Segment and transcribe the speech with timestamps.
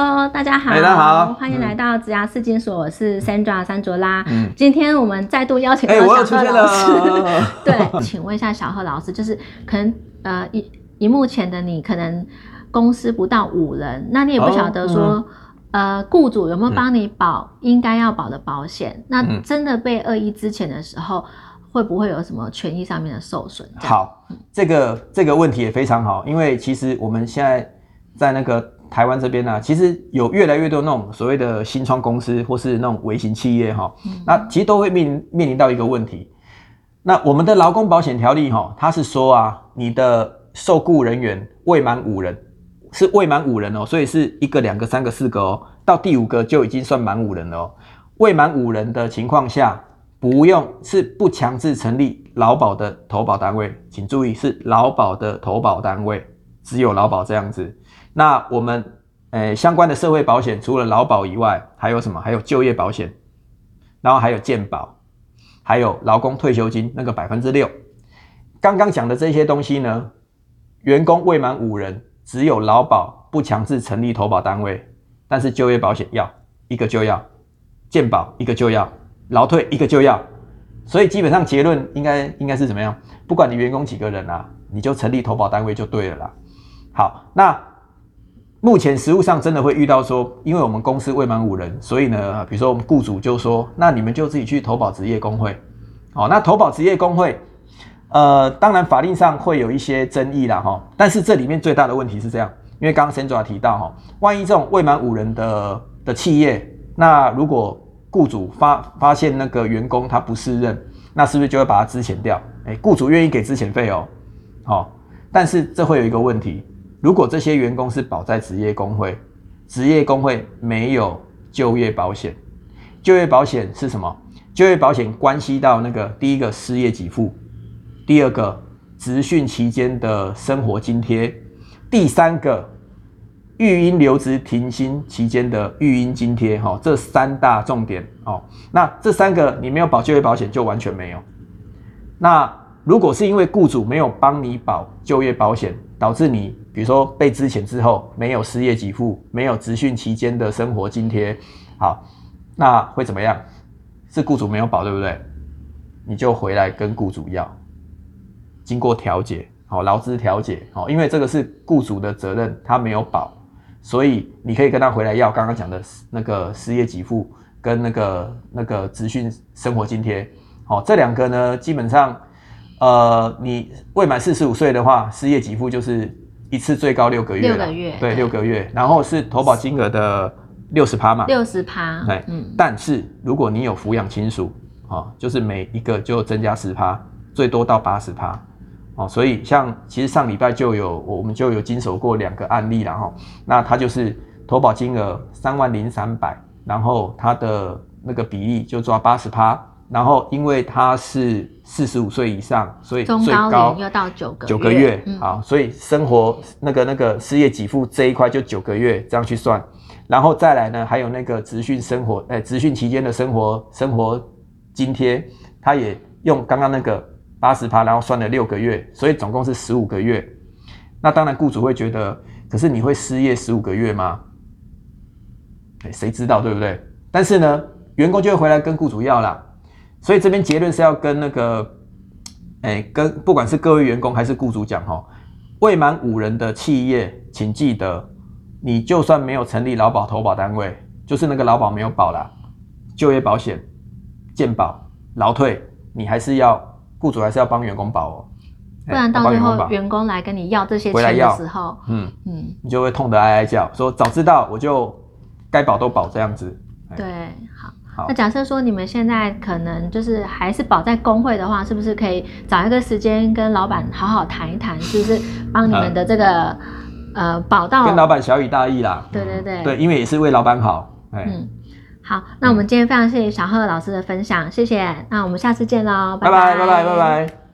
[0.00, 4.24] Hello，大家好，大家好欢迎来到职涯四金所，我是 Sandra 三卓拉。
[4.28, 6.86] 嗯今天我们再度邀请到小贺老师。
[6.86, 7.42] 了。
[7.66, 9.92] 对，请问一下小贺老师，就是可能
[10.22, 12.24] 呃，以以目前的你，可能
[12.70, 15.02] 公司不到五人，那你也不晓得说。
[15.02, 15.24] 哦
[15.72, 19.04] 呃，雇主有没有帮你保应该要保的保险？
[19.08, 21.24] 那嗯真的被恶意之前的时候，
[21.72, 23.68] 会不会有什么权益上面的受损？
[23.80, 27.68] 好，这个这个问题也非常好，因为其实我们现在
[28.16, 36.30] 在那个台湾这边呢、其实有越来越多那种所谓的新创公司或是那种微型企业哈、嗯那其实都会面临面临到一个问题。
[37.02, 42.36] 那我们的劳工保险条例哈、它是说啊，你的受雇人员未满五人，
[42.92, 47.70] 是未满五人哦，所以是一个、两个、三个、四个哦，到第五个就已经算满五人了哦。
[48.18, 49.80] 未满五人的情况下，
[50.18, 56.26] 不用是不强制成立劳保的投保单位，请注意是劳保的投保单位，
[56.68, 57.74] 只有劳保这样子。
[58.12, 58.84] 那我们
[59.30, 62.20] 呃相关的社会保险除了劳保以外，还有什么？
[62.20, 63.10] 还有就业保险，
[64.02, 64.94] 然后还有健保，
[65.62, 67.70] 还有劳工退休金那个百分之六。
[68.60, 70.10] 刚刚讲的这些东西呢，
[70.82, 74.86] 员工未满五人，只有劳保不强制成立投保单位，
[75.26, 76.30] 但是就业保险要
[76.68, 77.24] 一个就要，
[77.88, 78.86] 健保一个就要，
[79.30, 80.22] 劳退一个就要，
[80.84, 82.94] 所以基本上结论应该应该是怎么样？
[83.26, 86.34] 不管你员工几个人啊，你就成立投保单位就对了啦。
[86.98, 87.56] 好，那
[88.58, 95.56] 目前实务上真的会遇到说，因为我们公司未满五人，所以呢，比如说我们雇主就说，那你们就自己去投保职业工会。
[96.12, 97.40] 好，那投保职业工会，
[98.08, 100.82] 呃，当然法令上会有一些争议啦，哈。
[100.96, 110.76] 但是这里面最大的问题是这样，因为刚刚 Sandra 提到哈，万一这种未满五人的的企业，那如果雇主发发现那个员工他不胜任，
[111.14, 112.42] 那是不是就会把他支遣掉？
[112.66, 114.04] 哎、雇主愿意给支遣费哦，
[114.64, 114.90] 好、
[115.30, 116.64] 但是这会有一个问题，
[117.00, 119.16] 如果这些员工是保在职业工会，
[119.66, 121.20] 职业工会没有
[121.52, 122.34] 就业保险，
[123.02, 124.16] 就业保险是什么？
[124.52, 127.32] 就业保险关系到那个第一个失业给付，
[128.06, 128.60] 第二个
[128.98, 131.32] 职训期间的生活津贴，
[131.88, 132.68] 第三个
[133.58, 138.42] 育婴留职停薪期间的育婴津贴，哈，这三大重点哦。
[138.72, 141.22] 那这三个你没有保就业保险，就完全没有。
[142.18, 151.36] 那如果是因为雇主没有帮你保就业保险，导致你比如说被资遣之后没有失业给付，没有职训期间的生活津贴，
[151.78, 152.04] 好，
[152.56, 153.40] 那会怎么样？
[154.10, 155.20] 是雇主没有保，对不对？
[156.06, 157.46] 你就回来跟雇主要，
[158.64, 163.36] 经过调解，好劳资调解，好，因为这个是雇主的责任，他没有保，
[163.82, 167.30] 所以你可以跟他回来要刚刚讲的那个失业给付
[167.60, 170.26] 跟那个那个职训生活津贴，
[170.64, 172.18] 好，这两个呢，基本上，
[172.80, 176.16] 呃，你未满四十五岁的话，失业给付就是
[176.50, 177.96] 一次最高六个月啦，六个月。
[178.00, 180.32] 对，六个月，然后是投保金额的
[180.70, 182.02] 六十趴嘛，六十趴。
[182.06, 184.52] 对，，嗯，但是如果你有抚养亲属，
[184.88, 186.98] 哦，就是每一个就增加十趴，
[187.34, 188.40] 最多到八十趴，
[188.94, 193.12] 哦，所以像其实上礼拜就有我们就有经手过两个案例了哈，
[193.44, 199.60] 那他就是投保金额三万零三百，然后他的那个比例就抓八十趴，
[199.90, 209.62] 然后因为他是四十五岁以上，所以中最高又到九个九个月，嗯好，所以生活那个那个失业给付这一块就九个月这样去算，
[210.06, 214.22] 然后再来呢，还有那个职训生活，哎、职训期间的生活生活
[214.74, 215.26] 津贴，
[215.62, 217.02] 他也用刚刚那个
[217.40, 220.26] 八十趴，然后算了六个月，所以总共是十五个月。
[221.00, 222.20] 那当然，雇主会觉得，
[222.50, 224.20] 可是你会失业十五个月吗？
[225.84, 226.78] 哎，谁知道对不对？
[227.10, 227.62] 但是呢，
[227.94, 229.42] 员工就会回来跟雇主要啦。
[230.00, 231.76] 所以这边结论是要跟那个，
[232.62, 235.04] 哎，跟不管是各位员工还是雇主讲哈，
[235.60, 238.08] 未满五人的企业，请记得，
[238.62, 240.76] 你就算没有成立劳保投保单位，
[241.06, 242.30] 就是那个劳保没有保啦，
[242.96, 243.62] 就业保险、
[244.34, 244.80] 健保、
[245.16, 246.60] 劳退，你还是要
[246.98, 248.24] 雇主还是要帮员工保哦，
[248.86, 254.94] 不然哎到最后员工来跟你要这些钱的时候，嗯，嗯，你就会痛得哀哀叫，说早知道我就
[255.50, 256.60] 该保都保这样子。
[256.90, 256.96] 哎。
[256.96, 257.06] 对，
[257.56, 257.72] 好。
[257.98, 265.20] 好那假设说你们现在可能就是还是保在工会的话，是不是可以找一个时间跟老板好好谈一谈，是不是
[265.52, 266.56] 帮你们的这个、
[267.16, 267.84] 呃保到？
[267.86, 269.04] 跟老板小以大意啦。
[269.10, 270.94] 对对对对，因为也是为老板好。
[271.10, 271.48] 哎、嗯，
[272.04, 274.94] 好，那我们今天非常谢谢小贺老师的分享，谢谢。
[275.10, 277.47] 那我们下次见喽，拜拜拜拜拜拜。